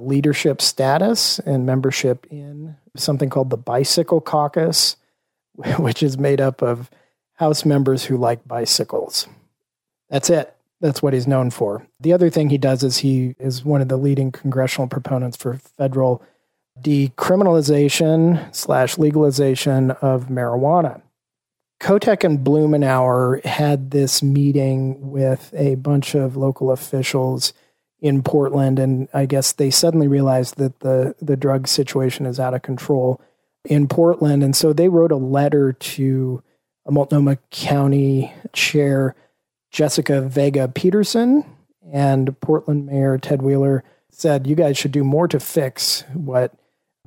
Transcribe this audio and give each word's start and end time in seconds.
leadership 0.00 0.60
status 0.60 1.38
and 1.38 1.64
membership 1.64 2.26
in 2.32 2.74
something 2.96 3.30
called 3.30 3.50
the 3.50 3.56
Bicycle 3.56 4.20
Caucus, 4.20 4.96
which 5.78 6.02
is 6.02 6.18
made 6.18 6.40
up 6.40 6.62
of 6.62 6.90
House 7.34 7.64
members 7.64 8.06
who 8.06 8.16
like 8.16 8.44
bicycles. 8.44 9.28
That's 10.10 10.30
it. 10.30 10.53
That's 10.84 11.02
what 11.02 11.14
he's 11.14 11.26
known 11.26 11.48
for. 11.48 11.86
The 11.98 12.12
other 12.12 12.28
thing 12.28 12.50
he 12.50 12.58
does 12.58 12.82
is 12.82 12.98
he 12.98 13.36
is 13.38 13.64
one 13.64 13.80
of 13.80 13.88
the 13.88 13.96
leading 13.96 14.30
congressional 14.30 14.86
proponents 14.86 15.34
for 15.34 15.54
federal 15.54 16.22
decriminalization 16.78 18.54
slash 18.54 18.98
legalization 18.98 19.92
of 19.92 20.26
marijuana. 20.26 21.00
Kotek 21.80 22.22
and 22.22 22.40
Blumenauer 22.40 23.42
had 23.46 23.92
this 23.92 24.22
meeting 24.22 25.10
with 25.10 25.54
a 25.56 25.76
bunch 25.76 26.14
of 26.14 26.36
local 26.36 26.70
officials 26.70 27.54
in 28.02 28.22
Portland, 28.22 28.78
and 28.78 29.08
I 29.14 29.24
guess 29.24 29.52
they 29.52 29.70
suddenly 29.70 30.06
realized 30.06 30.58
that 30.58 30.80
the, 30.80 31.14
the 31.18 31.38
drug 31.38 31.66
situation 31.66 32.26
is 32.26 32.38
out 32.38 32.52
of 32.52 32.60
control 32.60 33.22
in 33.64 33.88
Portland. 33.88 34.44
And 34.44 34.54
so 34.54 34.74
they 34.74 34.90
wrote 34.90 35.12
a 35.12 35.16
letter 35.16 35.72
to 35.72 36.42
a 36.84 36.92
Multnomah 36.92 37.38
County 37.50 38.34
chair 38.52 39.16
Jessica 39.74 40.20
Vega 40.20 40.68
Peterson 40.68 41.44
and 41.92 42.40
Portland 42.40 42.86
Mayor 42.86 43.18
Ted 43.18 43.42
Wheeler 43.42 43.82
said, 44.08 44.46
You 44.46 44.54
guys 44.54 44.78
should 44.78 44.92
do 44.92 45.02
more 45.02 45.26
to 45.26 45.40
fix 45.40 46.04
what 46.14 46.54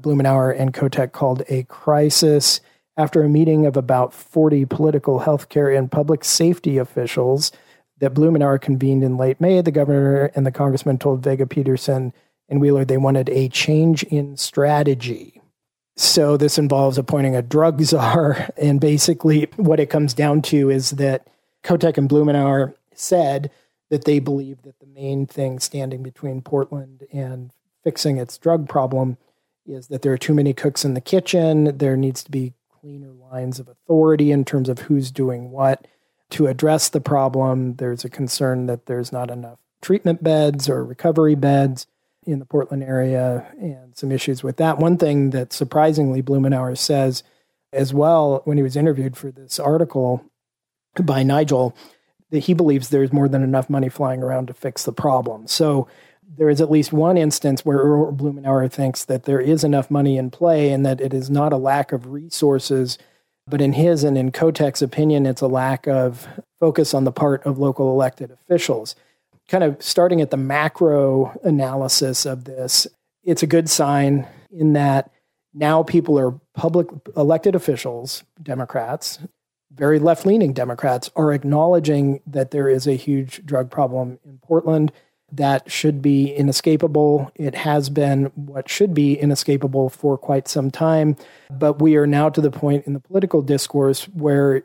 Blumenauer 0.02 0.54
and 0.60 0.74
Kotek 0.74 1.14
called 1.14 1.44
a 1.48 1.64
crisis. 1.64 2.60
After 2.98 3.24
a 3.24 3.30
meeting 3.30 3.66
of 3.66 3.78
about 3.78 4.14
40 4.14 4.66
political, 4.66 5.22
healthcare, 5.22 5.78
and 5.78 5.90
public 5.90 6.26
safety 6.26 6.78
officials, 6.78 7.54
that 8.00 8.14
Blumenauer 8.14 8.60
convened 8.60 9.02
in 9.02 9.16
late 9.16 9.40
May. 9.40 9.62
The 9.62 9.72
governor 9.72 10.26
and 10.36 10.46
the 10.46 10.52
congressman 10.52 10.98
told 10.98 11.24
Vega 11.24 11.48
Peterson 11.48 12.12
and 12.50 12.60
Wheeler 12.60 12.84
they 12.84 12.98
wanted 12.98 13.30
a 13.30 13.48
change 13.48 14.04
in 14.04 14.36
strategy. 14.36 15.42
So 15.96 16.36
this 16.36 16.58
involves 16.58 16.98
appointing 16.98 17.36
a 17.36 17.42
drug 17.42 17.82
czar. 17.82 18.50
And 18.58 18.82
basically, 18.82 19.48
what 19.56 19.80
it 19.80 19.90
comes 19.90 20.14
down 20.14 20.42
to 20.44 20.70
is 20.70 20.92
that 20.92 21.28
Kotek 21.68 21.98
and 21.98 22.08
Blumenauer 22.08 22.76
said 22.96 23.52
that 23.90 24.06
they 24.06 24.20
believe 24.20 24.62
that 24.62 24.80
the 24.80 24.86
main 24.86 25.26
thing 25.26 25.60
standing 25.60 26.02
between 26.02 26.42
Portland 26.42 27.06
and 27.12 27.52
fixing 27.84 28.16
its 28.16 28.38
drug 28.38 28.70
problem 28.70 29.18
is 29.66 29.88
that 29.88 30.02
there 30.02 30.14
are 30.14 30.18
too 30.18 30.34
many 30.34 30.54
cooks 30.54 30.86
in 30.86 30.94
the 30.94 31.02
kitchen. 31.02 31.78
There 31.78 31.98
needs 31.98 32.24
to 32.24 32.32
be 32.32 32.54
cleaner 32.80 33.12
lines 33.12 33.60
of 33.60 33.68
authority 33.68 34.32
in 34.32 34.46
terms 34.46 34.70
of 34.70 34.80
who's 34.80 35.12
doing 35.12 35.52
what 35.52 35.86
to 36.30 36.48
address 36.48 36.88
the 36.88 37.02
problem. 37.02 37.76
There's 37.76 38.06
a 38.06 38.10
concern 38.10 38.68
that 38.68 38.86
there's 38.86 39.12
not 39.12 39.30
enough 39.30 39.60
treatment 39.82 40.24
beds 40.24 40.70
or 40.70 40.86
recovery 40.86 41.36
beds 41.36 41.86
in 42.26 42.40
the 42.40 42.46
Portland 42.46 42.84
area 42.84 43.46
and 43.60 43.94
some 43.98 44.14
issues 44.14 44.42
with 44.42 44.56
that. 44.56 44.78
One 44.78 44.98
thing 44.98 45.32
that 45.32 45.52
surprisingly 45.52 46.22
Blumenauer 46.22 46.78
says 46.78 47.24
as 47.74 47.94
well 47.94 48.42
when 48.46 48.56
he 48.56 48.64
was 48.64 48.78
interviewed 48.78 49.18
for 49.18 49.32
this 49.32 49.60
article 49.60 50.24
by 51.06 51.24
Nigel 51.24 51.76
that 52.30 52.40
he 52.40 52.54
believes 52.54 52.90
there's 52.90 53.14
more 53.14 53.30
than 53.30 53.44
enough 53.44 53.70
money 53.70 53.90
flying 53.90 54.22
around 54.22 54.48
to 54.48 54.54
fix 54.54 54.84
the 54.84 54.92
problem. 54.92 55.48
So 55.48 55.88
there 56.38 56.50
is 56.50 56.60
at 56.60 56.72
least 56.72 56.92
one 56.92 57.18
instance 57.18 57.66
where 57.66 57.78
Earl 57.78 58.12
Blumenauer 58.14 58.72
thinks 58.72 59.06
that 59.06 59.24
there 59.24 59.40
is 59.40 59.64
enough 59.64 59.90
money 59.90 60.18
in 60.18 60.30
play 60.30 60.72
and 60.72 60.86
that 60.86 61.00
it 61.00 61.14
is 61.14 61.30
not 61.30 61.54
a 61.54 61.58
lack 61.58 61.92
of 61.92 62.08
resources, 62.08 62.98
but 63.48 63.62
in 63.62 63.74
his 63.74 64.04
and 64.04 64.18
in 64.18 64.32
Kotek's 64.32 64.82
opinion, 64.82 65.26
it's 65.26 65.42
a 65.42 65.48
lack 65.48 65.88
of 65.88 66.28
focus 66.60 66.94
on 66.94 67.06
the 67.06 67.12
part 67.12 67.46
of 67.46 67.58
local 67.58 67.92
elected 67.92 68.32
officials. 68.32 68.96
Kind 69.48 69.64
of 69.64 69.82
starting 69.82 70.20
at 70.20 70.32
the 70.32 70.38
macro 70.38 71.40
analysis 71.44 72.26
of 72.26 72.44
this, 72.44 72.88
it's 73.24 73.44
a 73.44 73.48
good 73.48 73.70
sign 73.70 74.28
in 74.52 74.74
that 74.74 75.10
now 75.54 75.84
people 75.84 76.20
are 76.20 76.32
public 76.54 76.88
elected 77.16 77.56
officials, 77.56 78.24
Democrats, 78.44 79.20
very 79.78 80.00
left 80.00 80.26
leaning 80.26 80.54
Democrats, 80.54 81.10
are 81.16 81.32
acknowledging 81.32 82.22
that 82.26 82.52
there 82.52 82.68
is 82.68 82.88
a 82.88 82.94
huge 82.94 83.46
drug 83.46 83.70
problem 83.70 84.20
in 84.26 84.40
Portland 84.40 84.92
that 85.32 85.70
should 85.70 86.02
be 86.02 86.34
inescapable. 86.34 87.32
It 87.36 87.54
has 87.56 87.90
been 87.90 88.26
what 88.36 88.70
should 88.70 88.94
be 88.94 89.14
inescapable 89.16 89.90
for 89.90 90.18
quite 90.18 90.48
some 90.48 90.72
time. 90.72 91.18
But 91.50 91.82
we 91.82 91.96
are 91.98 92.08
now 92.08 92.30
to 92.30 92.42
the 92.42 92.52
point 92.52 92.88
in 92.88 92.94
the 92.94 93.00
political 93.00 93.42
discourse 93.42 94.06
where 94.10 94.64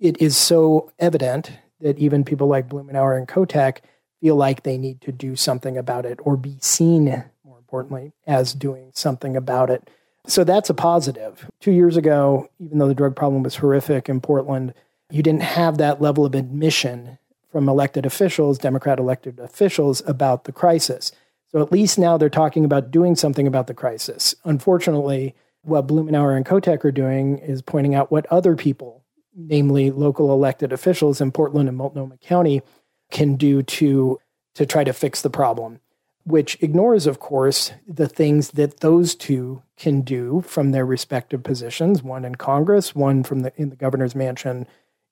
it 0.00 0.20
is 0.20 0.36
so 0.36 0.92
evident 0.98 1.52
that 1.80 1.98
even 1.98 2.24
people 2.24 2.48
like 2.48 2.68
Blumenauer 2.68 3.16
and 3.16 3.28
Kotek 3.28 3.78
feel 4.20 4.36
like 4.36 4.62
they 4.62 4.78
need 4.78 5.00
to 5.02 5.12
do 5.12 5.36
something 5.36 5.76
about 5.76 6.06
it 6.06 6.18
or 6.22 6.36
be 6.36 6.56
seen, 6.60 7.24
more 7.44 7.58
importantly, 7.58 8.12
as 8.26 8.52
doing 8.52 8.90
something 8.94 9.36
about 9.36 9.70
it. 9.70 9.88
So 10.26 10.42
that's 10.42 10.70
a 10.70 10.74
positive. 10.74 11.50
Two 11.60 11.72
years 11.72 11.96
ago, 11.96 12.48
even 12.58 12.78
though 12.78 12.88
the 12.88 12.94
drug 12.94 13.14
problem 13.14 13.42
was 13.42 13.56
horrific 13.56 14.08
in 14.08 14.20
Portland, 14.20 14.72
you 15.10 15.22
didn't 15.22 15.42
have 15.42 15.78
that 15.78 16.00
level 16.00 16.24
of 16.24 16.34
admission 16.34 17.18
from 17.52 17.68
elected 17.68 18.06
officials, 18.06 18.58
Democrat 18.58 18.98
elected 18.98 19.38
officials, 19.38 20.02
about 20.06 20.44
the 20.44 20.52
crisis. 20.52 21.12
So 21.52 21.62
at 21.62 21.70
least 21.70 21.98
now 21.98 22.16
they're 22.16 22.30
talking 22.30 22.64
about 22.64 22.90
doing 22.90 23.14
something 23.14 23.46
about 23.46 23.68
the 23.68 23.74
crisis. 23.74 24.34
Unfortunately, 24.44 25.34
what 25.62 25.86
Blumenauer 25.86 26.36
and 26.36 26.44
Kotek 26.44 26.84
are 26.84 26.90
doing 26.90 27.38
is 27.38 27.62
pointing 27.62 27.94
out 27.94 28.10
what 28.10 28.26
other 28.26 28.56
people, 28.56 29.04
namely 29.36 29.90
local 29.90 30.32
elected 30.32 30.72
officials 30.72 31.20
in 31.20 31.32
Portland 31.32 31.68
and 31.68 31.78
Multnomah 31.78 32.18
County, 32.18 32.62
can 33.10 33.36
do 33.36 33.62
to, 33.62 34.18
to 34.54 34.66
try 34.66 34.84
to 34.84 34.92
fix 34.92 35.22
the 35.22 35.30
problem, 35.30 35.80
which 36.24 36.56
ignores, 36.62 37.06
of 37.06 37.20
course, 37.20 37.72
the 37.86 38.08
things 38.08 38.52
that 38.52 38.80
those 38.80 39.14
two 39.14 39.62
can 39.76 40.00
do 40.00 40.42
from 40.46 40.70
their 40.70 40.86
respective 40.86 41.42
positions, 41.42 42.02
one 42.02 42.24
in 42.24 42.34
Congress, 42.34 42.94
one 42.94 43.22
from 43.22 43.40
the 43.40 43.52
in 43.56 43.70
the 43.70 43.76
governor's 43.76 44.14
mansion 44.14 44.66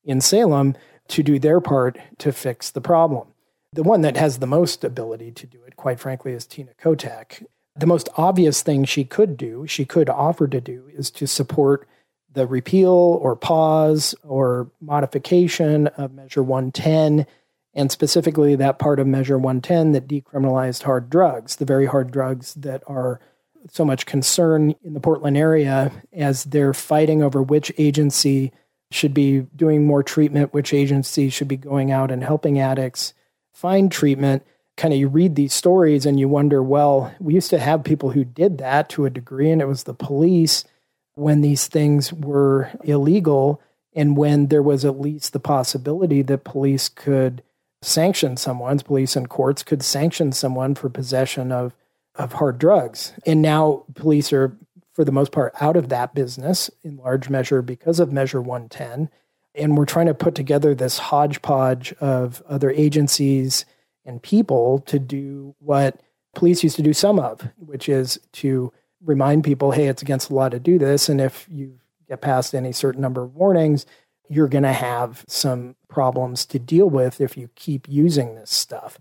in 0.05 0.21
Salem, 0.21 0.75
to 1.09 1.23
do 1.23 1.39
their 1.39 1.61
part 1.61 1.99
to 2.19 2.33
fix 2.33 2.71
the 2.71 2.81
problem. 2.81 3.29
The 3.73 3.83
one 3.83 4.03
that 4.03 4.17
has 4.17 4.39
the 4.39 4.47
most 4.47 4.85
ability 4.85 5.33
to 5.33 5.47
do 5.47 5.59
it, 5.67 5.77
quite 5.77 6.01
frankly, 6.01 6.33
is 6.33 6.47
Tina 6.47 6.73
Kotek. 6.83 7.45
The 7.77 7.87
most 7.87 8.09
obvious 8.17 8.63
thing 8.63 8.85
she 8.85 9.05
could 9.05 9.37
do, 9.37 9.67
she 9.67 9.85
could 9.85 10.11
offer 10.11 10.47
to 10.47 10.61
do, 10.61 10.91
is 10.93 11.11
to 11.13 11.27
support 11.27 11.89
the 12.33 12.47
repeal 12.47 12.91
or 12.91 13.37
pause 13.37 14.15
or 14.23 14.71
modification 14.81 15.87
of 15.89 16.13
Measure 16.13 16.43
110, 16.43 17.27
and 17.75 17.91
specifically 17.91 18.55
that 18.57 18.79
part 18.79 19.01
of 19.01 19.07
Measure 19.07 19.39
110 19.39 19.93
that 19.93 20.09
decriminalized 20.09 20.83
hard 20.83 21.09
drugs, 21.09 21.57
the 21.57 21.65
very 21.65 21.87
hard 21.87 22.11
drugs 22.11 22.55
that 22.55 22.83
are 22.87 23.21
so 23.71 23.85
much 23.85 24.07
concern 24.07 24.75
in 24.85 24.95
the 24.95 25.01
Portland 25.01 25.37
area 25.37 25.93
as 26.13 26.45
they're 26.45 26.75
fighting 26.75 27.23
over 27.23 27.43
which 27.43 27.73
agency 27.79 28.53
should 28.91 29.15
be 29.15 29.41
doing 29.57 29.87
more 29.87 30.03
treatment, 30.03 30.53
which 30.53 30.75
agency 30.75 31.31
should 31.31 31.49
be 31.49 31.57
going 31.57 31.91
out 31.91 32.11
and 32.11 32.23
helping 32.23 32.59
addicts 32.59 33.15
find 33.53 33.91
treatment. 33.91 34.45
Kind 34.77 34.93
of 34.93 35.01
you 35.01 35.09
read 35.09 35.35
these 35.35 35.55
stories 35.55 36.05
and 36.05 36.19
you 36.19 36.29
wonder, 36.29 36.63
well, 36.63 37.15
we 37.21 37.35
used 37.35 37.51
to 37.51 37.59
have 37.59 37.85
people 37.85 38.11
who 38.11 38.25
did 38.25 38.59
that 38.59 38.89
to 38.91 39.07
a 39.07 39.11
degree, 39.11 39.51
and 39.51 39.63
it 39.63 39.69
was 39.69 39.85
the 39.85 39.95
police 39.95 40.65
when 41.15 41.41
these 41.41 41.67
things 41.67 42.13
were 42.13 42.71
illegal 42.85 43.61
and 43.95 44.17
when 44.17 44.47
there 44.47 44.63
was 44.63 44.85
at 44.85 44.99
least 44.99 45.33
the 45.33 45.41
possibility 45.41 46.23
that 46.23 46.45
police 46.45 46.89
could 46.89 47.43
sanction 47.83 48.37
someone, 48.37 48.79
police 48.81 49.17
and 49.17 49.29
courts 49.29 49.63
could 49.63 49.83
sanction 49.83 50.33
someone 50.33 50.75
for 50.75 50.89
possession 50.89 51.53
of, 51.53 51.75
of 52.15 52.35
hard 52.35 52.59
drugs. 52.59 53.13
And 53.27 53.43
now 53.43 53.85
police 53.95 54.33
are 54.33 54.57
for 54.93 55.05
the 55.05 55.13
most 55.13 55.33
part, 55.33 55.55
out 55.61 55.77
of 55.77 55.89
that 55.89 56.15
business 56.15 56.71
in 56.83 56.97
large 56.97 57.31
measure 57.31 57.63
because 57.63 57.99
of 57.99 58.13
Measure 58.13 58.41
110. 58.41 59.09
And 59.55 59.77
we're 59.77 59.87
trying 59.87 60.07
to 60.07 60.15
put 60.15 60.35
together 60.35 60.75
this 60.75 60.99
hodgepodge 60.99 61.93
of 61.95 62.43
other 62.49 62.71
agencies 62.71 63.65
and 64.05 64.23
people 64.23 64.81
to 64.81 64.99
do 64.99 65.55
what 65.59 66.01
police 66.35 66.63
used 66.63 66.77
to 66.77 66.83
do 66.83 66.93
some 66.93 67.19
of, 67.19 67.49
which 67.57 67.89
is 67.89 68.21
to 68.33 68.73
remind 69.05 69.45
people, 69.45 69.73
hey, 69.73 69.89
it's 69.89 70.03
against 70.03 70.29
the 70.29 70.35
law 70.35 70.49
to 70.49 70.61
do 70.61 70.79
this. 70.79 71.09
And 71.09 71.21
if 71.21 71.47
you 71.51 71.79
get 72.09 72.21
past 72.21 72.55
any 72.55 72.73
certain 72.73 73.01
number 73.01 73.23
of 73.23 73.35
warnings, 73.35 73.87
you're 74.29 74.49
going 74.49 74.65
to 74.65 74.73
have 74.73 75.25
some 75.29 75.77
problems 75.89 76.47
to 76.47 76.59
deal 76.59 76.89
with 76.89 77.21
if 77.21 77.37
you 77.37 77.51
keep 77.55 77.89
using 77.89 78.35
this 78.35 78.51
stuff. 78.51 78.99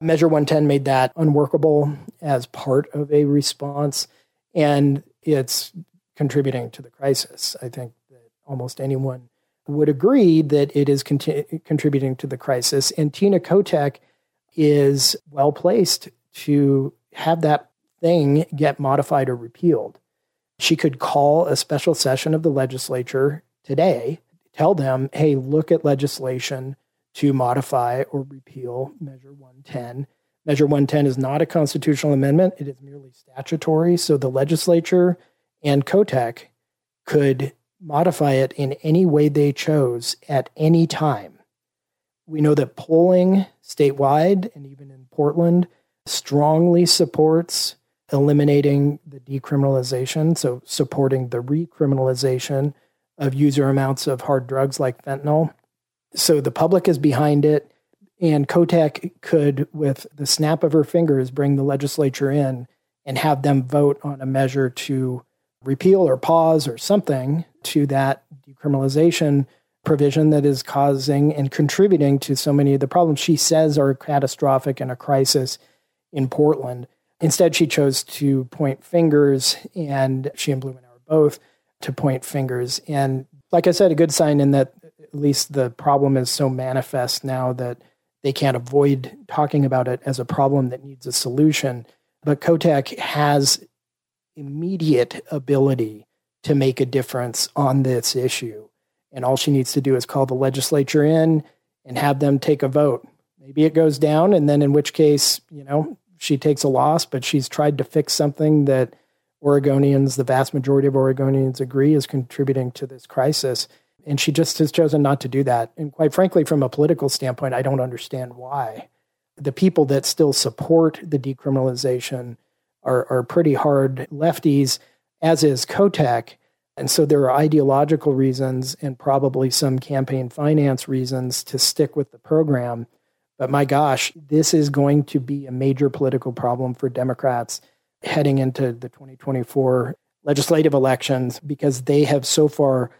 Measure 0.00 0.28
110 0.28 0.66
made 0.66 0.84
that 0.84 1.12
unworkable 1.16 1.96
as 2.20 2.46
part 2.46 2.88
of 2.92 3.10
a 3.12 3.24
response 3.24 4.06
and 4.54 5.02
it's 5.22 5.72
contributing 6.14 6.70
to 6.70 6.82
the 6.82 6.90
crisis. 6.90 7.56
I 7.60 7.68
think 7.68 7.92
that 8.10 8.30
almost 8.46 8.80
anyone 8.80 9.28
would 9.66 9.88
agree 9.88 10.42
that 10.42 10.74
it 10.76 10.88
is 10.88 11.02
contributing 11.02 12.14
to 12.16 12.26
the 12.26 12.36
crisis. 12.36 12.90
And 12.92 13.12
Tina 13.12 13.40
Kotek 13.40 13.96
is 14.54 15.16
well 15.30 15.50
placed 15.52 16.08
to 16.34 16.92
have 17.14 17.40
that 17.40 17.70
thing 18.00 18.46
get 18.54 18.78
modified 18.78 19.28
or 19.28 19.36
repealed. 19.36 19.98
She 20.58 20.76
could 20.76 20.98
call 20.98 21.46
a 21.46 21.56
special 21.56 21.94
session 21.94 22.32
of 22.34 22.42
the 22.42 22.50
legislature 22.50 23.42
today, 23.66 24.20
tell 24.54 24.74
them, 24.74 25.10
hey, 25.12 25.34
look 25.34 25.70
at 25.70 25.84
legislation 25.84 26.76
to 27.14 27.32
modify 27.32 28.02
or 28.10 28.22
repeal 28.22 28.92
Measure 29.00 29.32
110 29.32 30.06
Measure 30.46 30.66
110 30.66 31.06
is 31.06 31.18
not 31.18 31.42
a 31.42 31.46
constitutional 31.46 32.12
amendment, 32.12 32.54
it 32.56 32.68
is 32.68 32.80
merely 32.80 33.10
statutory. 33.12 33.96
So 33.96 34.16
the 34.16 34.30
legislature 34.30 35.18
and 35.60 35.84
Kotek 35.84 36.44
could 37.04 37.52
modify 37.80 38.32
it 38.32 38.52
in 38.52 38.74
any 38.74 39.04
way 39.04 39.28
they 39.28 39.52
chose 39.52 40.16
at 40.28 40.48
any 40.56 40.86
time. 40.86 41.40
We 42.26 42.40
know 42.40 42.54
that 42.54 42.76
polling 42.76 43.46
statewide 43.62 44.54
and 44.54 44.66
even 44.66 44.92
in 44.92 45.08
Portland 45.10 45.66
strongly 46.06 46.86
supports 46.86 47.74
eliminating 48.12 49.00
the 49.04 49.18
decriminalization, 49.18 50.38
so 50.38 50.62
supporting 50.64 51.30
the 51.30 51.42
recriminalization 51.42 52.72
of 53.18 53.34
user 53.34 53.68
amounts 53.68 54.06
of 54.06 54.22
hard 54.22 54.46
drugs 54.46 54.78
like 54.78 55.02
fentanyl. 55.04 55.52
So 56.14 56.40
the 56.40 56.50
public 56.50 56.88
is 56.88 56.98
behind 56.98 57.44
it. 57.44 57.70
And 58.20 58.48
Kotek 58.48 59.12
could, 59.20 59.68
with 59.72 60.06
the 60.14 60.26
snap 60.26 60.62
of 60.62 60.72
her 60.72 60.84
fingers, 60.84 61.30
bring 61.30 61.56
the 61.56 61.62
legislature 61.62 62.30
in 62.30 62.66
and 63.04 63.18
have 63.18 63.42
them 63.42 63.62
vote 63.62 64.00
on 64.02 64.20
a 64.20 64.26
measure 64.26 64.70
to 64.70 65.22
repeal 65.62 66.00
or 66.00 66.16
pause 66.16 66.66
or 66.66 66.78
something 66.78 67.44
to 67.64 67.86
that 67.86 68.24
decriminalization 68.48 69.46
provision 69.84 70.30
that 70.30 70.44
is 70.44 70.62
causing 70.62 71.32
and 71.34 71.50
contributing 71.50 72.18
to 72.18 72.34
so 72.36 72.52
many 72.52 72.74
of 72.74 72.80
the 72.80 72.88
problems 72.88 73.20
she 73.20 73.36
says 73.36 73.78
are 73.78 73.94
catastrophic 73.94 74.80
and 74.80 74.90
a 74.90 74.96
crisis 74.96 75.58
in 76.12 76.28
Portland. 76.28 76.86
Instead, 77.20 77.54
she 77.54 77.66
chose 77.66 78.02
to 78.02 78.44
point 78.46 78.84
fingers, 78.84 79.56
and 79.74 80.30
she 80.34 80.52
and 80.52 80.60
Blumenauer 80.60 81.00
both 81.06 81.38
to 81.82 81.92
point 81.92 82.24
fingers. 82.24 82.80
And 82.88 83.26
like 83.52 83.66
I 83.66 83.70
said, 83.70 83.92
a 83.92 83.96
good 83.96 84.12
sign 84.12 84.40
in 84.40 84.50
that 84.52 84.72
at 85.02 85.14
least 85.14 85.52
the 85.52 85.70
problem 85.70 86.16
is 86.16 86.30
so 86.30 86.48
manifest 86.48 87.24
now 87.24 87.52
that 87.54 87.78
they 88.22 88.32
can't 88.32 88.56
avoid 88.56 89.16
talking 89.28 89.64
about 89.64 89.88
it 89.88 90.00
as 90.04 90.18
a 90.18 90.24
problem 90.24 90.70
that 90.70 90.84
needs 90.84 91.06
a 91.06 91.12
solution. 91.12 91.86
But 92.24 92.40
Kotek 92.40 92.98
has 92.98 93.64
immediate 94.34 95.24
ability 95.30 96.06
to 96.42 96.54
make 96.54 96.80
a 96.80 96.86
difference 96.86 97.48
on 97.56 97.82
this 97.82 98.16
issue. 98.16 98.68
And 99.12 99.24
all 99.24 99.36
she 99.36 99.50
needs 99.50 99.72
to 99.72 99.80
do 99.80 99.96
is 99.96 100.04
call 100.06 100.26
the 100.26 100.34
legislature 100.34 101.04
in 101.04 101.42
and 101.84 101.96
have 101.98 102.18
them 102.18 102.38
take 102.38 102.62
a 102.62 102.68
vote. 102.68 103.06
Maybe 103.40 103.64
it 103.64 103.74
goes 103.74 103.98
down, 103.98 104.32
and 104.32 104.48
then 104.48 104.60
in 104.60 104.72
which 104.72 104.92
case, 104.92 105.40
you 105.50 105.62
know, 105.62 105.96
she 106.18 106.36
takes 106.36 106.64
a 106.64 106.68
loss, 106.68 107.06
but 107.06 107.24
she's 107.24 107.48
tried 107.48 107.78
to 107.78 107.84
fix 107.84 108.12
something 108.12 108.64
that 108.64 108.94
Oregonians, 109.42 110.16
the 110.16 110.24
vast 110.24 110.54
majority 110.54 110.88
of 110.88 110.94
Oregonians 110.94 111.60
agree 111.60 111.94
is 111.94 112.06
contributing 112.06 112.70
to 112.72 112.86
this 112.86 113.06
crisis. 113.06 113.68
And 114.06 114.20
she 114.20 114.32
just 114.32 114.58
has 114.58 114.70
chosen 114.70 115.02
not 115.02 115.20
to 115.22 115.28
do 115.28 115.42
that. 115.44 115.72
And 115.76 115.92
quite 115.92 116.14
frankly, 116.14 116.44
from 116.44 116.62
a 116.62 116.68
political 116.68 117.08
standpoint, 117.08 117.54
I 117.54 117.62
don't 117.62 117.80
understand 117.80 118.34
why. 118.34 118.88
The 119.36 119.52
people 119.52 119.84
that 119.86 120.06
still 120.06 120.32
support 120.32 121.00
the 121.02 121.18
decriminalization 121.18 122.36
are, 122.82 123.06
are 123.10 123.22
pretty 123.22 123.54
hard 123.54 124.06
lefties, 124.12 124.78
as 125.20 125.42
is 125.42 125.66
Kotek. 125.66 126.34
And 126.76 126.90
so 126.90 127.04
there 127.04 127.22
are 127.22 127.32
ideological 127.32 128.14
reasons 128.14 128.76
and 128.80 128.98
probably 128.98 129.50
some 129.50 129.78
campaign 129.78 130.28
finance 130.28 130.88
reasons 130.88 131.42
to 131.44 131.58
stick 131.58 131.96
with 131.96 132.12
the 132.12 132.18
program. 132.18 132.86
But 133.38 133.50
my 133.50 133.64
gosh, 133.64 134.12
this 134.14 134.54
is 134.54 134.70
going 134.70 135.04
to 135.04 135.20
be 135.20 135.46
a 135.46 135.52
major 135.52 135.90
political 135.90 136.32
problem 136.32 136.74
for 136.74 136.88
Democrats 136.88 137.60
heading 138.02 138.38
into 138.38 138.72
the 138.72 138.88
2024 138.88 139.96
legislative 140.24 140.74
elections 140.74 141.40
because 141.40 141.82
they 141.82 142.04
have 142.04 142.26
so 142.26 142.48
far 142.48 142.90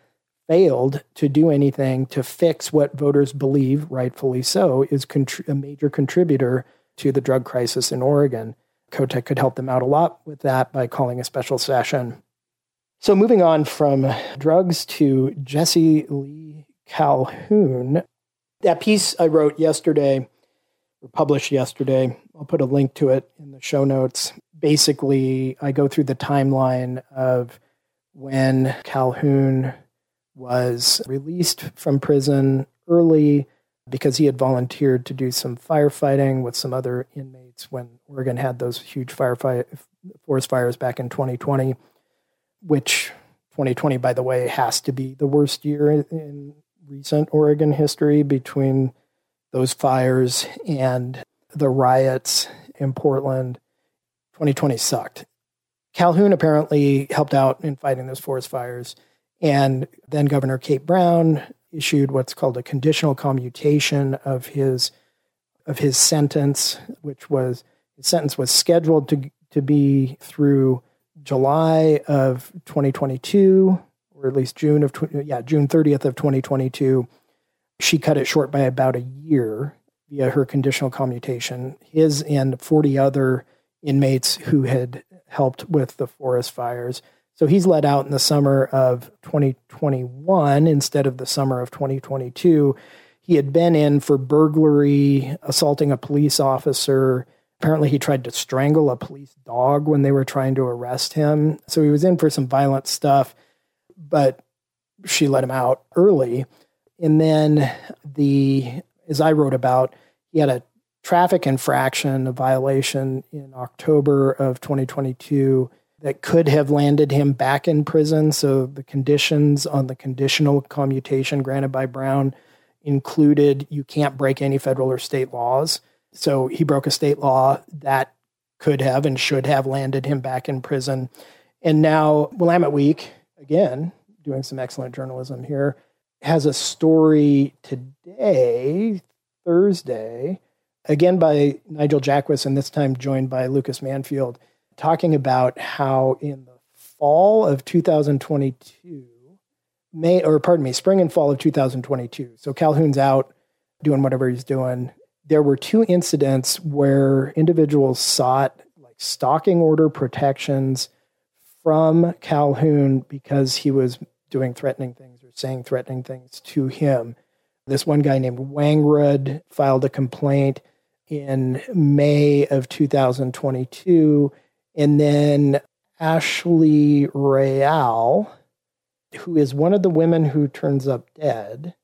failed 0.49 1.03
to 1.15 1.29
do 1.29 1.51
anything 1.51 2.07
to 2.07 2.23
fix 2.23 2.73
what 2.73 2.97
voters 2.97 3.33
believe, 3.33 3.91
rightfully 3.91 4.43
so, 4.43 4.87
is 4.91 5.05
contr- 5.05 5.47
a 5.49 5.55
major 5.55 5.91
contributor 5.91 6.65
to 6.97 7.13
the 7.13 7.21
drug 7.21 7.45
crisis 7.45 7.91
in 7.91 8.01
Oregon. 8.01 8.55
Kotek 8.93 9.25
could 9.25 9.39
help 9.39 9.57
them 9.57 9.69
out 9.69 9.83
a 9.83 9.87
lot 9.87 10.21
with 10.25 10.41
that 10.41 10.73
by 10.73 10.87
calling 10.87 11.21
a 11.21 11.25
special 11.25 11.59
session. 11.59 12.23
So, 13.01 13.15
moving 13.15 13.43
on 13.43 13.65
from 13.65 14.07
drugs 14.39 14.87
to 14.87 15.33
Jesse 15.43 16.07
Lee 16.09 16.67
Calhoun, 16.87 18.03
that 18.63 18.81
piece 18.81 19.15
I 19.19 19.27
wrote 19.27 19.59
yesterday, 19.59 20.29
or 21.03 21.09
published 21.11 21.51
yesterday, 21.51 22.17
I'll 22.35 22.45
put 22.45 22.61
a 22.61 22.65
link 22.65 22.95
to 22.95 23.11
it 23.11 23.29
in 23.39 23.51
the 23.51 23.61
show 23.61 23.85
notes. 23.85 24.33
Basically, 24.67 25.57
I 25.63 25.71
go 25.71 25.87
through 25.87 26.11
the 26.11 26.17
timeline 26.17 27.01
of 27.15 27.61
when 28.15 28.75
Calhoun 28.83 29.73
was 30.35 31.01
released 31.07 31.71
from 31.77 32.01
prison 32.01 32.67
early 32.89 33.47
because 33.89 34.17
he 34.17 34.25
had 34.25 34.37
volunteered 34.37 35.07
to 35.07 35.15
do 35.15 35.31
some 35.31 35.57
firefighting 35.57 36.43
with 36.43 36.57
some 36.57 36.75
other 36.75 37.07
inmates 37.15 37.71
when 37.71 38.01
Oregon 38.09 38.39
had 38.39 38.59
those 38.59 38.81
huge 38.81 39.15
firefight 39.15 39.67
forest 40.25 40.49
fires 40.49 40.77
back 40.77 40.99
in 40.99 41.11
2020, 41.11 41.77
which 42.61 43.13
2020, 43.53 43.99
by 43.99 44.15
the 44.15 44.25
way, 44.25 44.49
has 44.49 44.81
to 44.81 44.91
be 44.91 45.15
the 45.15 45.29
worst 45.29 45.65
year 45.65 45.93
in 46.11 46.57
recent 46.89 47.29
Oregon 47.31 47.71
history 47.71 48.25
between 48.25 48.93
those 49.53 49.73
fires 49.73 50.45
and 50.67 51.23
the 51.55 51.69
riots 51.69 52.49
in 52.81 52.93
Portland. 52.93 53.61
2020 54.37 54.77
sucked. 54.77 55.25
Calhoun 55.95 56.35
apparently 56.35 57.07
helped 57.11 57.33
out 57.33 57.65
in 57.65 57.75
fighting 57.75 58.07
those 58.07 58.21
forest 58.21 58.49
fires. 58.49 58.95
And 59.41 59.89
then 60.07 60.27
Governor 60.27 60.59
Kate 60.59 60.85
Brown 60.85 61.43
issued 61.73 62.11
what's 62.11 62.35
called 62.35 62.59
a 62.59 62.63
conditional 62.63 63.15
commutation 63.15 64.15
of 64.17 64.47
his 64.47 64.91
of 65.65 65.79
his 65.79 65.97
sentence, 65.97 66.79
which 67.01 67.31
was 67.31 67.65
his 67.97 68.07
sentence 68.07 68.37
was 68.37 68.51
scheduled 68.51 69.09
to 69.09 69.31
to 69.53 69.63
be 69.63 70.19
through 70.21 70.83
July 71.23 72.01
of 72.07 72.53
2022, 72.67 73.83
or 74.15 74.29
at 74.29 74.37
least 74.37 74.55
June 74.55 74.83
of 74.83 74.93
yeah 75.25 75.41
June 75.41 75.67
30th 75.67 76.05
of 76.05 76.15
2022. 76.15 77.09
She 77.81 77.97
cut 77.97 78.19
it 78.19 78.27
short 78.27 78.51
by 78.51 78.61
about 78.61 78.97
a 78.97 79.01
year 79.01 79.77
via 80.11 80.29
her 80.29 80.45
conditional 80.45 80.91
commutation. 80.91 81.77
His 81.81 82.21
and 82.21 82.61
40 82.61 82.99
other 82.99 83.47
inmates 83.83 84.37
who 84.37 84.63
had 84.63 85.05
helped 85.27 85.69
with 85.69 85.97
the 85.97 86.07
forest 86.07 86.53
fires. 86.53 87.03
So 87.35 87.47
he's 87.47 87.67
let 87.67 87.85
out 87.85 88.07
in 88.07 88.13
the 88.13 88.19
summer 88.19 88.65
of 88.67 89.11
2021 89.23 90.67
instead 90.67 91.07
of 91.07 91.19
the 91.19 91.27
summer 91.27 91.61
of 91.61 91.71
2022. 91.71 92.75
He 93.21 93.35
had 93.35 93.53
been 93.53 93.77
in 93.77 94.01
for 94.01 94.17
burglary, 94.17 95.37
assaulting 95.43 95.93
a 95.93 95.97
police 95.97 96.41
officer. 96.41 97.27
Apparently, 97.61 97.89
he 97.89 97.99
tried 97.99 98.25
to 98.25 98.31
strangle 98.31 98.89
a 98.89 98.97
police 98.97 99.35
dog 99.45 99.87
when 99.87 100.03
they 100.03 100.13
were 100.13 100.25
trying 100.25 100.55
to 100.55 100.63
arrest 100.63 101.15
him. 101.15 101.59
So 101.67 101.83
he 101.83 101.91
was 101.91 102.05
in 102.05 102.17
for 102.17 102.31
some 102.31 102.47
violent 102.47 102.87
stuff, 102.87 103.35
but 103.97 104.41
she 105.05 105.29
let 105.29 105.45
him 105.45 105.51
out 105.51 105.83
early. 105.95 106.47
And 106.99 107.21
then 107.21 107.71
the, 108.05 108.83
as 109.09 109.21
I 109.21 109.33
wrote 109.33 109.55
about, 109.55 109.95
he 110.33 110.39
had 110.39 110.49
a 110.49 110.63
traffic 111.07 111.47
infraction, 111.47 112.27
a 112.27 112.33
violation 112.33 113.23
in 113.31 113.55
October 113.55 114.33
of 114.33 114.61
2022 114.61 115.71
that 116.01 116.21
could 116.21 116.49
have 116.49 116.69
landed 116.69 117.13
him 117.13 117.33
back 117.33 117.69
in 117.69 117.85
prison. 117.85 118.33
So 118.33 118.67
the 118.67 118.83
conditions 118.83 119.69
on 119.69 119.87
the 119.87 119.95
conditional 119.95 120.63
commutation 120.63 121.45
granted 121.45 121.69
by 121.69 121.87
Brown 121.87 122.35
included 122.83 123.69
you 123.71 123.85
can't 123.85 124.17
break 124.17 124.43
any 124.43 124.59
federal 124.59 124.91
or 124.91 124.99
state 124.99 125.33
laws. 125.33 125.81
So 126.13 126.49
he 126.49 126.65
broke 126.65 126.89
a 126.89 126.91
state 126.91 127.21
law 127.21 127.61
that 127.73 128.13
could 128.59 128.81
have 128.81 129.07
and 129.07 129.19
should 129.19 129.47
have 129.47 129.65
landed 129.65 130.07
him 130.07 130.19
back 130.19 130.49
in 130.49 130.61
prison. 130.61 131.09
And 131.63 131.81
now 131.81 132.31
Willamette 132.33 132.73
Week, 132.73 133.13
again, 133.41 133.93
doing 134.25 134.43
some 134.43 134.59
excellent 134.59 134.93
journalism 134.93 135.45
here, 135.45 135.77
has 136.23 136.47
a 136.47 136.53
story 136.53 137.55
today, 137.63 139.03
Thursday, 139.45 140.41
again 140.89 141.19
by 141.19 141.61
Nigel 141.69 142.01
Jaquiss, 142.01 142.47
and 142.47 142.57
this 142.57 142.71
time 142.71 142.97
joined 142.97 143.31
by 143.31 143.47
Lucas 143.47 143.81
Manfield 143.81 144.37
talking 144.77 145.15
about 145.15 145.59
how 145.59 146.19
in 146.21 146.45
the 146.45 146.59
fall 146.99 147.47
of 147.47 147.65
2022, 147.65 149.07
May 149.93 150.23
or 150.23 150.39
pardon 150.41 150.65
me, 150.65 150.73
spring 150.73 151.01
and 151.01 151.11
fall 151.11 151.31
of 151.31 151.39
2022. 151.39 152.33
So 152.37 152.53
Calhoun's 152.53 152.99
out 152.99 153.33
doing 153.83 154.03
whatever 154.03 154.29
he's 154.29 154.45
doing. 154.45 154.93
There 155.25 155.43
were 155.43 155.57
two 155.57 155.85
incidents 155.89 156.61
where 156.61 157.31
individuals 157.31 157.99
sought 157.99 158.61
like 158.77 158.97
stalking 158.99 159.61
order 159.61 159.89
protections 159.89 160.91
from 161.63 162.13
Calhoun 162.21 163.01
because 163.09 163.57
he 163.57 163.71
was 163.71 163.99
doing 164.29 164.53
threatening 164.53 164.93
things 164.93 165.25
or 165.25 165.31
saying 165.33 165.65
threatening 165.65 166.03
things 166.03 166.41
to 166.41 166.67
him. 166.67 167.17
This 167.67 167.87
one 167.87 168.01
guy 168.01 168.19
named 168.19 168.39
Wangrud 168.39 169.43
filed 169.49 169.85
a 169.85 169.89
complaint 169.89 170.61
in 171.09 171.63
May 171.73 172.47
of 172.47 172.69
2022 172.69 174.33
and 174.75 175.01
then 175.01 175.61
Ashley 175.99 177.09
Real, 177.15 178.31
who 179.21 179.37
is 179.37 179.55
one 179.55 179.73
of 179.73 179.83
the 179.83 179.91
women 179.91 180.27
who 180.27 180.49
turns 180.49 180.87
up 180.87 181.09
dead, 181.15 181.75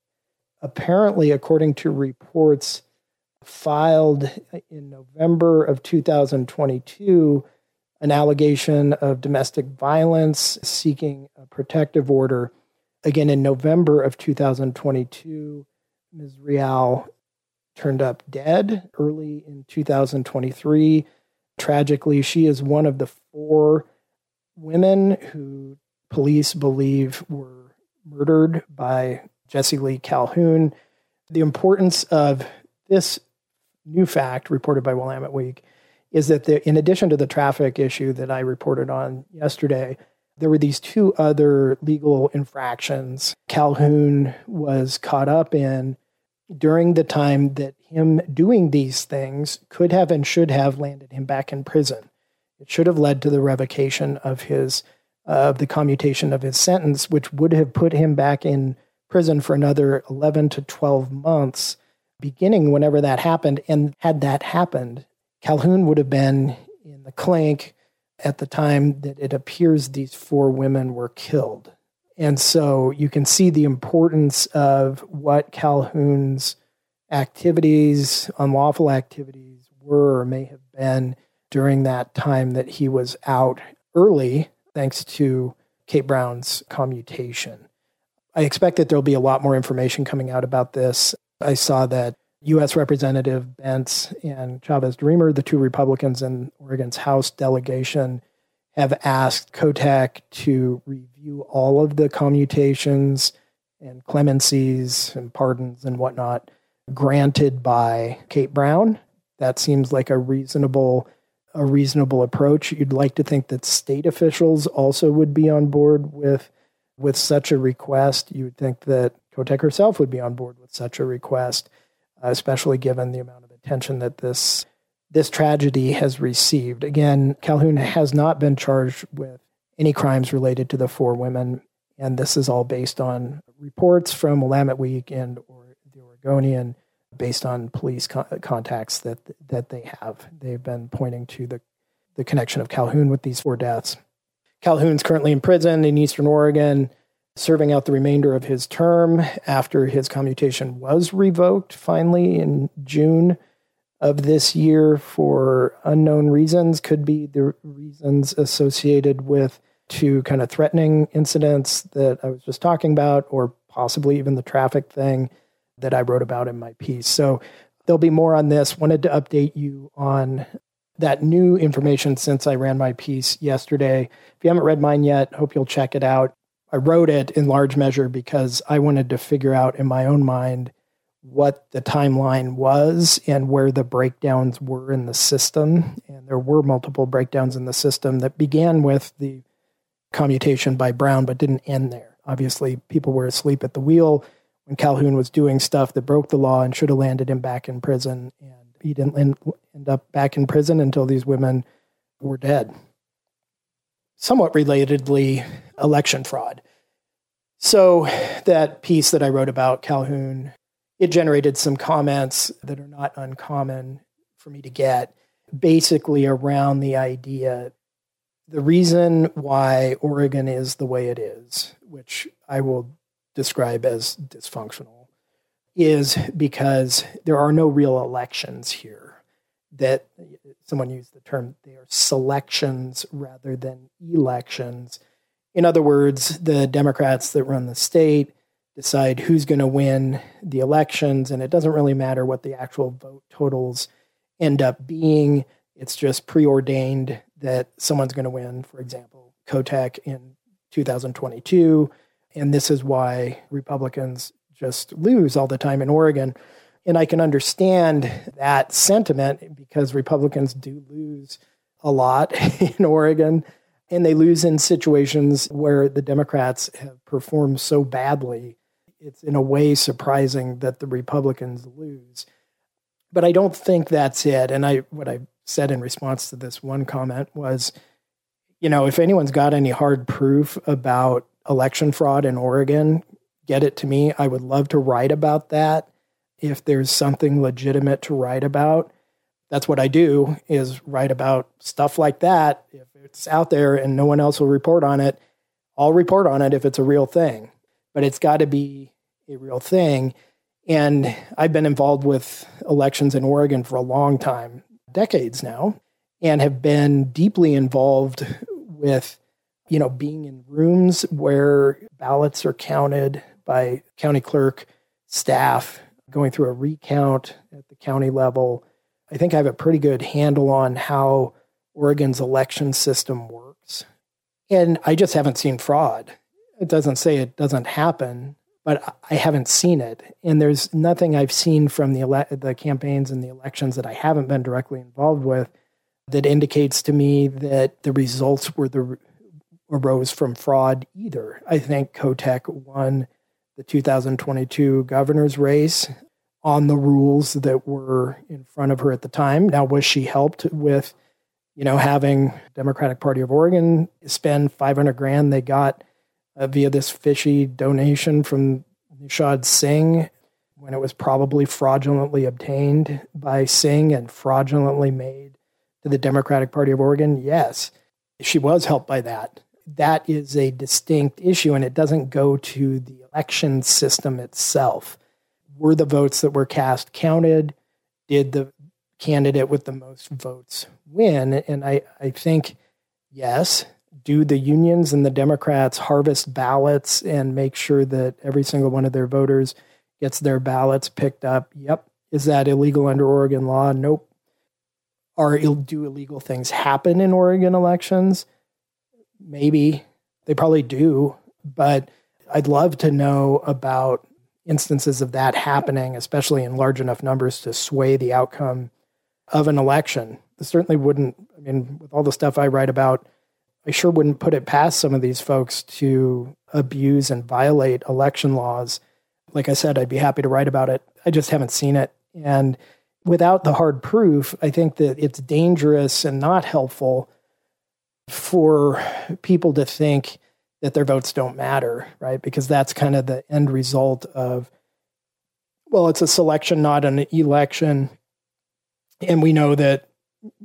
apparently, 0.60 1.30
according 1.30 1.74
to 1.74 1.90
reports 1.90 2.82
filed 3.42 4.30
in 4.70 4.90
November 4.90 5.64
of 5.64 5.82
2022, 5.82 7.44
an 8.00 8.10
allegation 8.10 8.92
of 8.94 9.20
domestic 9.20 9.66
violence 9.66 10.58
seeking 10.62 11.28
a 11.36 11.46
protective 11.46 12.10
order. 12.10 12.52
Again, 13.04 13.30
in 13.30 13.42
November 13.42 14.02
of 14.02 14.18
2022, 14.18 15.66
Ms. 16.12 16.38
Real 16.38 17.08
turned 17.74 18.02
up 18.02 18.22
dead 18.28 18.88
early 18.98 19.44
in 19.46 19.64
2023. 19.68 21.06
Tragically, 21.58 22.22
she 22.22 22.46
is 22.46 22.62
one 22.62 22.86
of 22.86 22.98
the 22.98 23.06
four 23.06 23.86
women 24.56 25.12
who 25.32 25.76
police 26.10 26.54
believe 26.54 27.24
were 27.28 27.74
murdered 28.04 28.62
by 28.68 29.22
Jesse 29.48 29.78
Lee 29.78 29.98
Calhoun. 29.98 30.74
The 31.30 31.40
importance 31.40 32.04
of 32.04 32.46
this 32.88 33.18
new 33.84 34.06
fact 34.06 34.50
reported 34.50 34.82
by 34.84 34.94
Willamette 34.94 35.32
Week 35.32 35.62
is 36.10 36.28
that 36.28 36.44
the, 36.44 36.66
in 36.68 36.76
addition 36.76 37.08
to 37.10 37.16
the 37.16 37.26
traffic 37.26 37.78
issue 37.78 38.12
that 38.12 38.30
I 38.30 38.40
reported 38.40 38.90
on 38.90 39.24
yesterday, 39.32 39.96
there 40.36 40.50
were 40.50 40.58
these 40.58 40.80
two 40.80 41.14
other 41.14 41.78
legal 41.82 42.28
infractions 42.28 43.34
Calhoun 43.48 44.34
was 44.46 44.96
caught 44.96 45.28
up 45.28 45.54
in 45.54 45.96
during 46.56 46.94
the 46.94 47.04
time 47.04 47.54
that 47.54 47.74
him 47.88 48.20
doing 48.32 48.70
these 48.70 49.04
things 49.04 49.58
could 49.68 49.92
have 49.92 50.10
and 50.10 50.26
should 50.26 50.50
have 50.50 50.78
landed 50.78 51.12
him 51.12 51.24
back 51.24 51.52
in 51.52 51.64
prison. 51.64 52.10
It 52.58 52.70
should 52.70 52.86
have 52.86 52.98
led 52.98 53.22
to 53.22 53.30
the 53.30 53.40
revocation 53.40 54.18
of 54.18 54.42
his 54.42 54.82
uh, 55.26 55.50
of 55.50 55.58
the 55.58 55.66
commutation 55.66 56.32
of 56.32 56.42
his 56.42 56.56
sentence, 56.56 57.08
which 57.08 57.32
would 57.32 57.52
have 57.52 57.72
put 57.72 57.92
him 57.92 58.14
back 58.16 58.44
in 58.44 58.76
prison 59.08 59.40
for 59.40 59.54
another 59.54 60.02
11 60.10 60.48
to 60.48 60.62
12 60.62 61.12
months, 61.12 61.76
beginning 62.18 62.72
whenever 62.72 63.00
that 63.00 63.20
happened. 63.20 63.60
And 63.68 63.94
had 63.98 64.20
that 64.22 64.42
happened, 64.42 65.06
Calhoun 65.40 65.86
would 65.86 65.98
have 65.98 66.10
been 66.10 66.56
in 66.84 67.04
the 67.04 67.12
clink 67.12 67.74
at 68.24 68.38
the 68.38 68.46
time 68.46 69.00
that 69.02 69.18
it 69.18 69.32
appears 69.32 69.88
these 69.88 70.14
four 70.14 70.50
women 70.50 70.94
were 70.94 71.08
killed. 71.08 71.72
And 72.22 72.38
so 72.38 72.92
you 72.92 73.08
can 73.08 73.24
see 73.24 73.50
the 73.50 73.64
importance 73.64 74.46
of 74.46 75.00
what 75.00 75.50
Calhoun's 75.50 76.54
activities, 77.10 78.30
unlawful 78.38 78.92
activities, 78.92 79.68
were 79.80 80.20
or 80.20 80.24
may 80.24 80.44
have 80.44 80.60
been 80.72 81.16
during 81.50 81.82
that 81.82 82.14
time 82.14 82.52
that 82.52 82.68
he 82.68 82.88
was 82.88 83.16
out 83.26 83.60
early, 83.96 84.50
thanks 84.72 85.02
to 85.02 85.56
Kate 85.88 86.06
Brown's 86.06 86.62
commutation. 86.68 87.66
I 88.36 88.42
expect 88.42 88.76
that 88.76 88.88
there'll 88.88 89.02
be 89.02 89.14
a 89.14 89.20
lot 89.20 89.42
more 89.42 89.56
information 89.56 90.04
coming 90.04 90.30
out 90.30 90.44
about 90.44 90.74
this. 90.74 91.16
I 91.40 91.54
saw 91.54 91.86
that 91.86 92.14
U.S. 92.42 92.76
Representative 92.76 93.48
Bentz 93.60 94.14
and 94.22 94.62
Chavez 94.62 94.96
DeRemer, 94.96 95.34
the 95.34 95.42
two 95.42 95.58
Republicans 95.58 96.22
in 96.22 96.52
Oregon's 96.60 96.98
House 96.98 97.32
delegation, 97.32 98.22
have 98.74 98.98
asked 99.04 99.52
Kotek 99.52 100.22
to 100.30 100.82
review 100.86 101.42
all 101.48 101.84
of 101.84 101.96
the 101.96 102.08
commutations 102.08 103.32
and 103.80 104.04
clemencies 104.04 105.14
and 105.16 105.32
pardons 105.32 105.84
and 105.84 105.98
whatnot 105.98 106.50
granted 106.92 107.62
by 107.62 108.18
Kate 108.28 108.52
Brown. 108.52 108.98
That 109.38 109.58
seems 109.58 109.92
like 109.92 110.10
a 110.10 110.18
reasonable 110.18 111.08
a 111.54 111.66
reasonable 111.66 112.22
approach. 112.22 112.72
You'd 112.72 112.94
like 112.94 113.14
to 113.16 113.22
think 113.22 113.48
that 113.48 113.66
state 113.66 114.06
officials 114.06 114.66
also 114.66 115.10
would 115.10 115.34
be 115.34 115.50
on 115.50 115.66
board 115.66 116.12
with 116.12 116.50
with 116.96 117.16
such 117.16 117.52
a 117.52 117.58
request. 117.58 118.34
You 118.34 118.44
would 118.44 118.56
think 118.56 118.80
that 118.80 119.14
Kotek 119.34 119.60
herself 119.60 119.98
would 119.98 120.10
be 120.10 120.20
on 120.20 120.34
board 120.34 120.58
with 120.58 120.72
such 120.72 120.98
a 120.98 121.04
request, 121.04 121.68
especially 122.22 122.78
given 122.78 123.12
the 123.12 123.18
amount 123.18 123.44
of 123.44 123.50
attention 123.50 123.98
that 123.98 124.18
this 124.18 124.64
this 125.12 125.30
tragedy 125.30 125.92
has 125.92 126.20
received. 126.20 126.84
Again, 126.84 127.36
Calhoun 127.42 127.76
has 127.76 128.14
not 128.14 128.40
been 128.40 128.56
charged 128.56 129.06
with 129.12 129.40
any 129.78 129.92
crimes 129.92 130.32
related 130.32 130.70
to 130.70 130.76
the 130.76 130.88
four 130.88 131.14
women, 131.14 131.60
and 131.98 132.18
this 132.18 132.36
is 132.36 132.48
all 132.48 132.64
based 132.64 133.00
on 133.00 133.42
reports 133.58 134.12
from 134.12 134.40
Willamette 134.40 134.78
Week 134.78 135.10
and 135.10 135.38
or 135.48 135.76
the 135.94 136.00
Oregonian 136.00 136.76
based 137.16 137.44
on 137.44 137.68
police 137.68 138.06
co- 138.06 138.26
contacts 138.40 139.00
that 139.00 139.18
that 139.48 139.68
they 139.68 139.90
have. 140.00 140.26
They've 140.36 140.62
been 140.62 140.88
pointing 140.88 141.26
to 141.26 141.46
the 141.46 141.60
the 142.16 142.24
connection 142.24 142.60
of 142.60 142.68
Calhoun 142.68 143.08
with 143.08 143.22
these 143.22 143.40
four 143.40 143.56
deaths. 143.56 143.96
Calhoun's 144.60 145.02
currently 145.02 145.32
in 145.32 145.40
prison 145.40 145.84
in 145.84 145.98
Eastern 145.98 146.26
Oregon, 146.26 146.90
serving 147.36 147.72
out 147.72 147.84
the 147.84 147.92
remainder 147.92 148.34
of 148.34 148.44
his 148.44 148.66
term 148.66 149.22
after 149.46 149.86
his 149.86 150.08
commutation 150.08 150.78
was 150.78 151.12
revoked 151.12 151.72
finally 151.72 152.38
in 152.38 152.70
June 152.84 153.36
of 154.02 154.22
this 154.22 154.54
year 154.54 154.98
for 154.98 155.74
unknown 155.84 156.28
reasons. 156.28 156.80
Could 156.80 157.06
be 157.06 157.26
the 157.26 157.54
reasons 157.62 158.34
associated 158.34 159.22
with 159.22 159.58
two 159.88 160.22
kind 160.24 160.42
of 160.42 160.50
threatening 160.50 161.08
incidents 161.12 161.82
that 161.92 162.18
I 162.22 162.28
was 162.28 162.42
just 162.42 162.60
talking 162.60 162.92
about, 162.92 163.26
or 163.30 163.54
possibly 163.68 164.18
even 164.18 164.34
the 164.34 164.42
traffic 164.42 164.90
thing 164.92 165.30
that 165.78 165.94
I 165.94 166.02
wrote 166.02 166.22
about 166.22 166.48
in 166.48 166.58
my 166.58 166.74
piece. 166.74 167.08
So 167.08 167.40
there'll 167.86 167.98
be 167.98 168.10
more 168.10 168.34
on 168.34 168.48
this. 168.48 168.76
Wanted 168.76 169.02
to 169.04 169.08
update 169.08 169.56
you 169.56 169.90
on 169.96 170.46
that 170.98 171.22
new 171.22 171.56
information 171.56 172.16
since 172.16 172.46
I 172.46 172.54
ran 172.56 172.78
my 172.78 172.92
piece 172.92 173.40
yesterday. 173.40 174.08
If 174.36 174.44
you 174.44 174.48
haven't 174.48 174.64
read 174.64 174.80
mine 174.80 175.04
yet, 175.04 175.32
hope 175.34 175.54
you'll 175.54 175.64
check 175.64 175.94
it 175.94 176.04
out. 176.04 176.34
I 176.72 176.76
wrote 176.76 177.10
it 177.10 177.30
in 177.32 177.48
large 177.48 177.76
measure 177.76 178.08
because 178.08 178.62
I 178.68 178.78
wanted 178.78 179.10
to 179.10 179.18
figure 179.18 179.54
out 179.54 179.76
in 179.76 179.86
my 179.86 180.06
own 180.06 180.24
mind 180.24 180.72
what 181.22 181.70
the 181.70 181.80
timeline 181.80 182.56
was 182.56 183.20
and 183.26 183.48
where 183.48 183.70
the 183.70 183.84
breakdowns 183.84 184.60
were 184.60 184.92
in 184.92 185.06
the 185.06 185.14
system. 185.14 185.96
And 186.08 186.26
there 186.28 186.38
were 186.38 186.62
multiple 186.62 187.06
breakdowns 187.06 187.56
in 187.56 187.64
the 187.64 187.72
system 187.72 188.18
that 188.18 188.36
began 188.36 188.82
with 188.82 189.12
the 189.18 189.42
commutation 190.12 190.76
by 190.76 190.92
Brown, 190.92 191.24
but 191.24 191.38
didn't 191.38 191.62
end 191.66 191.92
there. 191.92 192.16
Obviously, 192.26 192.76
people 192.88 193.12
were 193.12 193.26
asleep 193.26 193.64
at 193.64 193.74
the 193.74 193.80
wheel 193.80 194.24
when 194.64 194.76
Calhoun 194.76 195.16
was 195.16 195.30
doing 195.30 195.58
stuff 195.58 195.92
that 195.94 196.02
broke 196.02 196.28
the 196.28 196.36
law 196.36 196.62
and 196.62 196.74
should 196.74 196.88
have 196.88 196.98
landed 196.98 197.30
him 197.30 197.38
back 197.38 197.68
in 197.68 197.80
prison. 197.80 198.32
And 198.40 198.74
he 198.80 198.94
didn't 198.94 199.18
end, 199.18 199.38
up 199.88 200.10
back 200.12 200.36
in 200.36 200.46
prison 200.46 200.80
until 200.80 201.06
these 201.06 201.24
women 201.24 201.64
were 202.20 202.36
dead. 202.36 202.74
Somewhat 204.16 204.52
relatedly, 204.52 205.44
election 205.82 206.24
fraud. 206.24 206.62
So, 207.58 208.06
that 208.44 208.82
piece 208.82 209.12
that 209.12 209.22
I 209.22 209.28
wrote 209.28 209.48
about 209.48 209.82
Calhoun, 209.82 210.52
it 211.02 211.10
generated 211.10 211.56
some 211.56 211.76
comments 211.76 212.52
that 212.62 212.78
are 212.78 212.86
not 212.86 213.12
uncommon 213.16 214.00
for 214.38 214.50
me 214.50 214.62
to 214.62 214.70
get, 214.70 215.14
basically 215.58 216.24
around 216.24 216.80
the 216.80 216.96
idea 216.96 217.72
the 218.48 218.60
reason 218.60 219.24
why 219.34 219.94
Oregon 220.00 220.46
is 220.46 220.76
the 220.76 220.86
way 220.86 221.08
it 221.08 221.18
is, 221.18 221.74
which 221.80 222.28
I 222.48 222.60
will 222.60 222.94
describe 223.34 223.84
as 223.84 224.14
dysfunctional 224.16 225.06
is 225.74 226.18
because 226.36 227.04
there 227.24 227.38
are 227.38 227.52
no 227.52 227.66
real 227.66 227.98
elections 227.98 228.70
here. 228.70 229.22
That 229.74 230.06
someone 230.64 230.90
used 230.90 231.14
the 231.14 231.20
term, 231.20 231.54
they 231.64 231.72
are 231.72 231.86
selections 231.88 233.06
rather 233.10 233.56
than 233.56 233.88
elections. 234.06 235.00
In 235.54 235.64
other 235.64 235.80
words, 235.80 236.38
the 236.40 236.66
Democrats 236.66 237.32
that 237.32 237.44
run 237.44 237.66
the 237.66 237.74
state 237.74 238.34
decide 238.74 239.20
who's 239.20 239.44
going 239.44 239.58
to 239.58 239.66
win 239.66 240.20
the 240.42 240.60
elections, 240.60 241.30
and 241.30 241.42
it 241.42 241.50
doesn't 241.50 241.72
really 241.72 241.94
matter 241.94 242.24
what 242.24 242.42
the 242.42 242.54
actual 242.54 242.90
vote 242.90 243.22
totals 243.30 243.88
end 244.40 244.62
up 244.62 244.86
being. 244.86 245.44
It's 245.76 245.96
just 245.96 246.26
preordained 246.26 247.20
that 247.38 247.68
someone's 247.76 248.12
going 248.12 248.24
to 248.24 248.30
win, 248.30 248.62
for 248.62 248.80
example, 248.80 249.34
Kotek 249.46 249.98
in 250.04 250.36
2022 250.70 251.90
and 252.34 252.52
this 252.52 252.70
is 252.70 252.82
why 252.82 253.42
Republicans 253.50 254.32
just 254.54 254.92
lose 254.92 255.36
all 255.36 255.46
the 255.46 255.58
time 255.58 255.82
in 255.82 255.88
Oregon. 255.88 256.34
And 256.86 256.98
I 256.98 257.06
can 257.06 257.20
understand 257.20 258.10
that 258.36 258.72
sentiment 258.72 259.56
because 259.56 259.94
Republicans 259.94 260.54
do 260.54 260.82
lose 260.88 261.38
a 261.80 261.92
lot 261.92 262.32
in 262.60 262.84
Oregon. 262.84 263.44
And 263.90 264.06
they 264.06 264.14
lose 264.14 264.44
in 264.44 264.58
situations 264.58 265.48
where 265.50 265.88
the 265.88 266.02
Democrats 266.02 266.70
have 266.78 267.04
performed 267.04 267.60
so 267.60 267.84
badly. 267.84 268.56
It's 269.04 269.22
in 269.22 269.34
a 269.34 269.42
way 269.42 269.74
surprising 269.74 270.60
that 270.60 270.78
the 270.80 270.86
Republicans 270.86 271.66
lose. 271.76 272.24
But 273.12 273.24
I 273.24 273.32
don't 273.32 273.54
think 273.54 273.88
that's 273.88 274.24
it. 274.24 274.50
And 274.50 274.64
I 274.64 274.78
what 274.90 275.08
I 275.08 275.20
said 275.44 275.70
in 275.70 275.80
response 275.80 276.30
to 276.30 276.36
this 276.36 276.62
one 276.62 276.84
comment 276.84 277.28
was, 277.34 277.72
you 278.60 278.68
know, 278.68 278.86
if 278.86 278.98
anyone's 278.98 279.32
got 279.32 279.52
any 279.52 279.70
hard 279.70 280.06
proof 280.06 280.56
about 280.66 281.26
election 281.48 281.90
fraud 281.90 282.24
in 282.24 282.36
Oregon, 282.36 283.02
get 283.46 283.64
it 283.64 283.76
to 283.78 283.86
me. 283.86 284.12
I 284.18 284.28
would 284.28 284.40
love 284.40 284.68
to 284.68 284.78
write 284.78 285.10
about 285.10 285.48
that. 285.48 285.88
If 286.38 286.64
there's 286.64 286.90
something 286.90 287.42
legitimate 287.42 288.02
to 288.02 288.14
write 288.14 288.44
about, 288.44 288.92
that's 289.50 289.68
what 289.68 289.80
I 289.80 289.88
do 289.88 290.36
is 290.48 290.80
write 290.86 291.10
about 291.10 291.48
stuff 291.58 291.98
like 291.98 292.20
that. 292.20 292.64
If 292.70 292.86
it's 293.04 293.28
out 293.28 293.50
there 293.50 293.74
and 293.74 293.96
no 293.96 294.06
one 294.06 294.20
else 294.20 294.40
will 294.40 294.48
report 294.48 294.84
on 294.84 295.00
it, 295.00 295.20
I'll 295.76 295.92
report 295.92 296.26
on 296.26 296.40
it 296.40 296.54
if 296.54 296.64
it's 296.64 296.78
a 296.78 296.84
real 296.84 297.06
thing. 297.06 297.50
But 297.92 298.04
it's 298.04 298.18
got 298.18 298.38
to 298.38 298.46
be 298.46 298.91
a 299.34 299.38
real 299.38 299.60
thing. 299.60 300.14
And 300.68 301.14
I've 301.36 301.52
been 301.52 301.66
involved 301.66 302.04
with 302.04 302.46
elections 302.68 303.14
in 303.14 303.24
Oregon 303.24 303.64
for 303.64 303.76
a 303.76 303.82
long 303.82 304.18
time, 304.18 304.62
decades 304.90 305.42
now, 305.42 305.80
and 306.20 306.40
have 306.40 306.62
been 306.62 307.10
deeply 307.10 307.54
involved 307.54 308.24
with 308.48 309.18
you 309.72 309.78
know, 309.78 309.88
being 309.88 310.26
in 310.26 310.44
rooms 310.46 311.02
where 311.10 311.78
ballots 311.98 312.44
are 312.44 312.52
counted 312.52 313.22
by 313.46 313.82
county 313.96 314.20
clerk 314.20 314.66
staff, 315.06 315.80
going 316.10 316.30
through 316.30 316.50
a 316.50 316.52
recount 316.52 317.38
at 317.56 317.66
the 317.68 317.76
county 317.76 318.10
level. 318.10 318.64
I 319.10 319.16
think 319.16 319.32
I 319.32 319.38
have 319.38 319.46
a 319.46 319.52
pretty 319.54 319.78
good 319.78 320.02
handle 320.02 320.50
on 320.50 320.76
how 320.76 321.32
Oregon's 321.72 322.20
election 322.20 322.74
system 322.74 323.28
works. 323.28 323.86
And 324.50 324.78
I 324.84 324.94
just 324.94 325.14
haven't 325.14 325.38
seen 325.38 325.56
fraud. 325.56 326.12
It 326.60 326.68
doesn't 326.68 326.96
say 326.96 327.16
it 327.16 327.36
doesn't 327.36 327.66
happen, 327.66 328.36
but 328.64 328.96
I 329.10 329.14
haven't 329.14 329.48
seen 329.48 329.80
it. 329.80 330.16
And 330.22 330.40
there's 330.40 330.72
nothing 330.72 331.16
I've 331.16 331.32
seen 331.32 331.68
from 331.68 331.92
the 331.92 332.02
ele- 332.02 332.26
the 332.30 332.54
campaigns 332.54 333.10
and 333.10 333.22
the 333.22 333.28
elections 333.28 333.76
that 333.76 333.86
I 333.86 333.92
haven't 333.92 334.28
been 334.28 334.42
directly 334.42 334.80
involved 334.80 335.24
with 335.24 335.48
that 336.08 336.26
indicates 336.26 336.82
to 336.82 336.92
me 336.92 337.28
that 337.28 337.82
the 337.82 337.92
results 337.92 338.56
were 338.56 338.68
the 338.68 338.98
arose 339.70 340.10
from 340.10 340.34
fraud 340.34 340.86
either. 340.94 341.42
I 341.48 341.58
think 341.58 341.92
Kotek 341.92 342.48
won 342.48 343.08
the 343.56 343.62
2022 343.62 344.84
governor's 344.84 345.38
race 345.38 345.88
on 346.44 346.66
the 346.66 346.76
rules 346.76 347.34
that 347.34 347.66
were 347.66 348.22
in 348.28 348.44
front 348.44 348.72
of 348.72 348.80
her 348.80 348.92
at 348.92 349.02
the 349.02 349.08
time. 349.08 349.48
Now, 349.48 349.64
was 349.64 349.84
she 349.84 350.04
helped 350.04 350.44
with, 350.46 350.94
you 351.54 351.64
know, 351.64 351.76
having 351.76 352.32
Democratic 352.54 353.00
Party 353.00 353.20
of 353.20 353.30
Oregon 353.30 353.88
spend 354.06 354.52
500 354.52 354.94
grand 354.94 355.32
they 355.32 355.40
got 355.40 355.84
uh, 356.36 356.46
via 356.46 356.70
this 356.70 356.90
fishy 356.90 357.46
donation 357.46 358.22
from 358.22 358.64
Nishad 359.02 359.44
Singh 359.44 360.08
when 360.56 360.74
it 360.74 360.80
was 360.80 360.92
probably 360.92 361.44
fraudulently 361.44 362.24
obtained 362.24 363.00
by 363.14 363.44
Singh 363.44 363.92
and 363.92 364.10
fraudulently 364.10 364.90
made 364.90 365.36
to 365.82 365.88
the 365.88 365.98
Democratic 365.98 366.52
Party 366.52 366.70
of 366.70 366.80
Oregon? 366.80 367.20
Yes, 367.20 367.72
she 368.20 368.38
was 368.38 368.66
helped 368.66 368.86
by 368.86 369.00
that. 369.00 369.40
That 369.66 370.08
is 370.08 370.36
a 370.36 370.50
distinct 370.50 371.20
issue, 371.20 371.54
and 371.54 371.64
it 371.64 371.74
doesn't 371.74 372.10
go 372.10 372.36
to 372.36 372.80
the 372.80 373.02
election 373.12 373.62
system 373.62 374.20
itself. 374.20 374.98
Were 375.56 375.74
the 375.74 375.84
votes 375.84 376.20
that 376.20 376.30
were 376.30 376.46
cast 376.46 376.92
counted? 376.92 377.54
Did 378.08 378.32
the 378.32 378.52
candidate 378.98 379.48
with 379.48 379.64
the 379.64 379.72
most 379.72 380.08
votes 380.08 380.66
win? 380.86 381.34
And 381.34 381.64
I, 381.64 381.82
I 382.00 382.10
think, 382.10 382.56
yes. 383.10 383.64
Do 384.04 384.24
the 384.24 384.38
unions 384.38 384.92
and 384.92 385.06
the 385.06 385.10
Democrats 385.10 385.78
harvest 385.78 386.32
ballots 386.34 387.02
and 387.02 387.34
make 387.34 387.54
sure 387.54 387.84
that 387.84 388.16
every 388.22 388.42
single 388.42 388.70
one 388.70 388.84
of 388.84 388.92
their 388.92 389.06
voters 389.06 389.54
gets 390.00 390.20
their 390.20 390.40
ballots 390.40 390.88
picked 390.88 391.24
up? 391.24 391.52
Yep. 391.54 391.86
Is 392.10 392.24
that 392.24 392.48
illegal 392.48 392.86
under 392.86 393.06
Oregon 393.06 393.46
law? 393.46 393.72
Nope. 393.72 394.08
Are 395.16 395.38
do 395.38 395.84
illegal 395.84 396.20
things 396.20 396.50
happen 396.50 397.00
in 397.00 397.12
Oregon 397.12 397.54
elections? 397.54 398.26
Maybe 399.20 399.84
they 400.24 400.34
probably 400.34 400.62
do, 400.62 401.16
but 401.44 401.90
I'd 402.32 402.48
love 402.48 402.78
to 402.78 402.90
know 402.90 403.38
about 403.46 404.06
instances 404.46 405.00
of 405.00 405.12
that 405.12 405.34
happening, 405.34 405.96
especially 405.96 406.44
in 406.44 406.56
large 406.56 406.80
enough 406.80 407.02
numbers 407.02 407.40
to 407.42 407.52
sway 407.52 407.96
the 407.96 408.12
outcome 408.12 408.70
of 409.28 409.48
an 409.48 409.58
election. 409.58 410.18
This 410.38 410.48
certainly 410.48 410.76
wouldn't, 410.76 411.14
I 411.36 411.40
mean, 411.40 411.78
with 411.78 411.92
all 411.92 412.02
the 412.02 412.12
stuff 412.12 412.38
I 412.38 412.48
write 412.48 412.68
about, 412.68 413.06
I 413.66 413.70
sure 413.70 413.90
wouldn't 413.90 414.18
put 414.18 414.34
it 414.34 414.46
past 414.46 414.80
some 414.80 414.94
of 414.94 415.02
these 415.02 415.20
folks 415.20 415.62
to 415.64 416.36
abuse 416.52 417.10
and 417.10 417.24
violate 417.24 417.82
election 417.88 418.34
laws. 418.34 418.80
Like 419.32 419.48
I 419.48 419.54
said, 419.54 419.78
I'd 419.78 419.88
be 419.88 419.98
happy 419.98 420.22
to 420.22 420.28
write 420.28 420.48
about 420.48 420.68
it. 420.68 420.82
I 421.06 421.10
just 421.10 421.30
haven't 421.30 421.52
seen 421.52 421.76
it. 421.76 421.92
And 422.14 422.58
without 423.04 423.44
the 423.44 423.54
hard 423.54 423.82
proof, 423.82 424.34
I 424.42 424.50
think 424.50 424.76
that 424.76 424.98
it's 424.98 425.20
dangerous 425.20 426.04
and 426.04 426.20
not 426.20 426.44
helpful 426.44 427.08
for 428.08 428.82
people 429.22 429.54
to 429.54 429.64
think 429.64 430.18
that 430.60 430.74
their 430.74 430.84
votes 430.84 431.12
don't 431.12 431.36
matter, 431.36 431.88
right? 431.98 432.20
Because 432.20 432.48
that's 432.48 432.72
kind 432.72 432.94
of 432.94 433.06
the 433.06 433.24
end 433.30 433.50
result 433.50 434.06
of, 434.06 434.50
well, 435.70 435.88
it's 435.88 436.02
a 436.02 436.06
selection, 436.06 436.62
not 436.62 436.84
an 436.84 437.06
election. 437.10 437.90
And 439.00 439.22
we 439.22 439.32
know 439.32 439.54
that, 439.54 439.88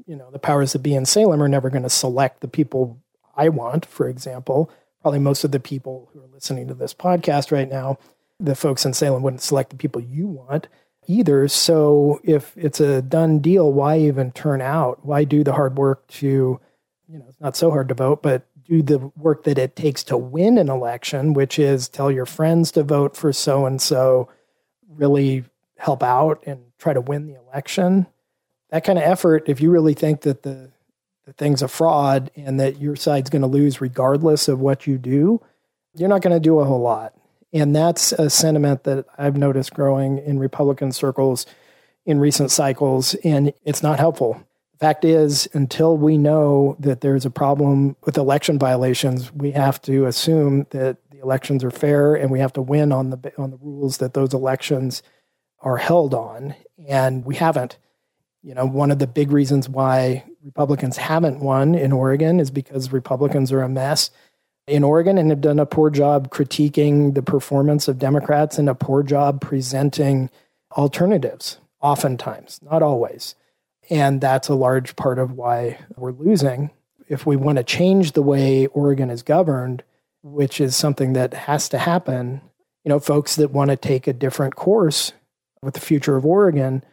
you 0.05 0.15
know, 0.15 0.31
the 0.31 0.39
powers 0.39 0.73
that 0.73 0.79
be 0.79 0.95
in 0.95 1.05
Salem 1.05 1.43
are 1.43 1.49
never 1.49 1.69
going 1.69 1.83
to 1.83 1.89
select 1.89 2.41
the 2.41 2.47
people 2.47 2.99
I 3.37 3.49
want, 3.49 3.85
for 3.85 4.09
example. 4.09 4.71
Probably 5.01 5.19
most 5.19 5.43
of 5.43 5.51
the 5.51 5.59
people 5.59 6.09
who 6.11 6.19
are 6.19 6.27
listening 6.33 6.67
to 6.67 6.73
this 6.73 6.93
podcast 6.93 7.51
right 7.51 7.69
now, 7.69 7.99
the 8.39 8.55
folks 8.55 8.85
in 8.85 8.93
Salem 8.93 9.23
wouldn't 9.23 9.41
select 9.41 9.69
the 9.69 9.75
people 9.77 10.01
you 10.01 10.27
want 10.27 10.67
either. 11.07 11.47
So 11.47 12.19
if 12.23 12.53
it's 12.57 12.79
a 12.79 13.01
done 13.01 13.39
deal, 13.39 13.71
why 13.71 13.99
even 13.99 14.31
turn 14.31 14.61
out? 14.61 15.05
Why 15.05 15.23
do 15.23 15.43
the 15.43 15.53
hard 15.53 15.77
work 15.77 16.05
to, 16.07 16.59
you 17.07 17.19
know, 17.19 17.25
it's 17.29 17.39
not 17.39 17.55
so 17.55 17.71
hard 17.71 17.87
to 17.89 17.93
vote, 17.93 18.21
but 18.21 18.45
do 18.65 18.81
the 18.81 19.11
work 19.15 19.43
that 19.45 19.57
it 19.57 19.75
takes 19.75 20.03
to 20.05 20.17
win 20.17 20.57
an 20.57 20.69
election, 20.69 21.33
which 21.33 21.57
is 21.57 21.87
tell 21.87 22.11
your 22.11 22.25
friends 22.25 22.71
to 22.71 22.83
vote 22.83 23.15
for 23.15 23.31
so 23.31 23.65
and 23.65 23.81
so, 23.81 24.29
really 24.89 25.45
help 25.77 26.03
out 26.03 26.43
and 26.45 26.59
try 26.77 26.91
to 26.91 27.01
win 27.01 27.27
the 27.27 27.39
election. 27.39 28.07
That 28.69 28.83
kind 28.83 28.99
of 28.99 29.05
effort, 29.05 29.47
if 29.47 29.61
you 29.61 29.71
really 29.71 29.93
think 29.93 30.21
that 30.21 30.43
the, 30.43 30.71
the 31.27 31.33
thing's 31.33 31.61
a 31.61 31.67
fraud 31.67 32.31
and 32.37 32.57
that 32.57 32.79
your 32.79 32.95
side's 32.95 33.29
going 33.29 33.41
to 33.41 33.49
lose 33.49 33.81
regardless 33.81 34.47
of 34.47 34.61
what 34.61 34.87
you 34.87 34.97
do, 34.97 35.41
you're 35.93 36.07
not 36.07 36.21
going 36.21 36.33
to 36.33 36.39
do 36.39 36.59
a 36.59 36.65
whole 36.65 36.79
lot. 36.79 37.13
And 37.51 37.75
that's 37.75 38.13
a 38.13 38.29
sentiment 38.29 38.85
that 38.85 39.05
I've 39.17 39.35
noticed 39.35 39.73
growing 39.73 40.19
in 40.19 40.39
Republican 40.39 40.93
circles 40.93 41.45
in 42.05 42.19
recent 42.19 42.49
cycles, 42.49 43.13
and 43.25 43.51
it's 43.65 43.83
not 43.83 43.99
helpful. 43.99 44.41
The 44.73 44.77
fact 44.79 45.03
is, 45.03 45.49
until 45.51 45.97
we 45.97 46.17
know 46.17 46.77
that 46.79 47.01
there's 47.01 47.25
a 47.25 47.29
problem 47.29 47.97
with 48.05 48.17
election 48.17 48.57
violations, 48.57 49.33
we 49.33 49.51
have 49.51 49.81
to 49.81 50.05
assume 50.05 50.65
that 50.69 50.97
the 51.11 51.19
elections 51.19 51.61
are 51.63 51.71
fair 51.71 52.15
and 52.15 52.31
we 52.31 52.39
have 52.39 52.53
to 52.53 52.61
win 52.61 52.93
on 52.93 53.09
the 53.09 53.33
on 53.37 53.51
the 53.51 53.57
rules 53.57 53.97
that 53.97 54.13
those 54.13 54.33
elections 54.33 55.03
are 55.59 55.77
held 55.77 56.13
on, 56.13 56.55
and 56.87 57.25
we 57.25 57.35
haven't. 57.35 57.77
You 58.43 58.53
know, 58.53 58.65
one 58.65 58.91
of 58.91 58.99
the 58.99 59.07
big 59.07 59.31
reasons 59.31 59.67
why 59.67 60.23
Republicans 60.47 60.95
haven't 60.95 61.41
won 61.41 61.75
in 61.75 61.91
Oregon 61.91 62.39
is 62.39 62.51
because 62.51 62.93
Republicans 62.93 63.51
are 63.51 63.61
a 63.61 63.67
mess 63.67 64.11
in 64.65 64.81
Oregon 64.81 65.17
and 65.17 65.29
have 65.29 65.41
done 65.41 65.59
a 65.59 65.65
poor 65.65 65.89
job 65.89 66.29
critiquing 66.29 67.13
the 67.13 67.21
performance 67.21 67.89
of 67.89 67.99
Democrats 67.99 68.57
and 68.57 68.69
a 68.69 68.73
poor 68.73 69.03
job 69.03 69.41
presenting 69.41 70.29
alternatives, 70.77 71.57
oftentimes, 71.81 72.61
not 72.63 72.81
always. 72.81 73.35
And 73.89 74.21
that's 74.21 74.47
a 74.47 74.55
large 74.55 74.95
part 74.95 75.19
of 75.19 75.33
why 75.33 75.79
we're 75.97 76.13
losing. 76.13 76.71
If 77.09 77.25
we 77.25 77.35
want 77.35 77.57
to 77.57 77.63
change 77.65 78.13
the 78.13 78.21
way 78.21 78.67
Oregon 78.67 79.09
is 79.09 79.23
governed, 79.23 79.83
which 80.23 80.61
is 80.61 80.77
something 80.77 81.11
that 81.11 81.33
has 81.33 81.67
to 81.69 81.77
happen, 81.77 82.39
you 82.85 82.89
know, 82.89 83.01
folks 83.01 83.35
that 83.35 83.51
want 83.51 83.71
to 83.71 83.75
take 83.75 84.07
a 84.07 84.13
different 84.13 84.55
course 84.55 85.11
with 85.61 85.73
the 85.73 85.81
future 85.81 86.15
of 86.15 86.25
Oregon 86.25 86.85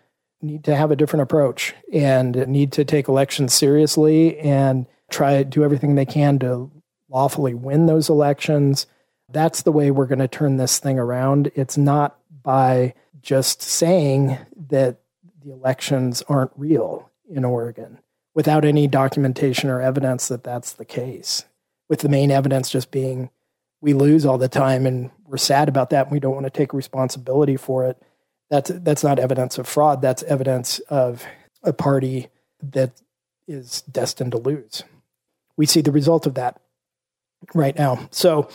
need 0.45 0.65
to 0.65 0.77
have 0.77 0.91
a 0.91 0.97
different 0.97 1.23
approach 1.23 1.75
and 1.93 2.47
need 2.47 2.73
to 2.73 2.85
take 2.85 3.09
elections 3.09 3.55
seriously 3.55 4.39
and 4.39 4.87
try 5.11 5.39
to 5.39 5.45
do 5.45 5.65
everything 5.65 5.95
they 5.95 6.07
can 6.07 6.39
to 6.39 6.71
lawfully 7.09 7.55
win 7.55 7.87
those 7.87 8.09
elections. 8.09 8.87
That's 9.31 9.63
the 9.63 9.73
way 9.73 9.91
we're 9.91 10.07
going 10.07 10.19
to 10.19 10.29
turn 10.29 10.57
this 10.57 10.79
thing 10.79 10.99
around. 10.99 11.51
It's 11.55 11.77
not 11.77 12.19
by 12.43 12.95
just 13.23 13.63
saying 13.63 14.39
that 14.69 15.01
the 15.43 15.53
elections 15.53 16.23
aren't 16.29 16.53
real 16.57 17.11
in 17.29 17.45
Oregon 17.45 17.99
without 18.35 18.65
any 18.65 18.87
documentation 18.87 19.71
or 19.71 19.81
evidence 19.81 20.29
that 20.29 20.45
that's 20.45 20.73
the 20.73 20.85
case. 20.85 21.45
With 21.89 22.01
the 22.01 22.09
main 22.09 22.31
evidence 22.31 22.71
just 22.71 22.91
being 22.91 23.31
we 23.81 23.93
lose 23.93 24.25
all 24.25 24.39
the 24.39 24.49
time 24.49 24.87
and 24.87 25.11
we're 25.27 25.37
sad 25.37 25.69
about 25.69 25.91
that 25.91 26.07
and 26.07 26.13
we 26.13 26.19
don't 26.19 26.35
want 26.35 26.45
to 26.45 26.51
take 26.51 26.73
responsibility 26.73 27.57
for 27.57 27.85
it. 27.85 28.03
That's 28.51 28.71
that's 28.75 29.03
not 29.03 29.19
evidence 29.19 29.59
of 29.59 29.67
fraud. 29.67 30.03
That's 30.03 30.23
evidence 30.25 30.79
of 30.81 31.25
a 31.63 31.73
party 31.73 32.29
that 32.63 33.01
is 33.47 33.83
destined 33.83 34.33
to 34.33 34.39
lose. 34.39 34.85
We 35.57 35.67
see 35.67 35.81
the 35.81 35.93
result 35.93 36.27
of 36.27 36.35
that 36.35 36.61
right 37.55 37.77
now. 37.77 38.09
So, 38.11 38.49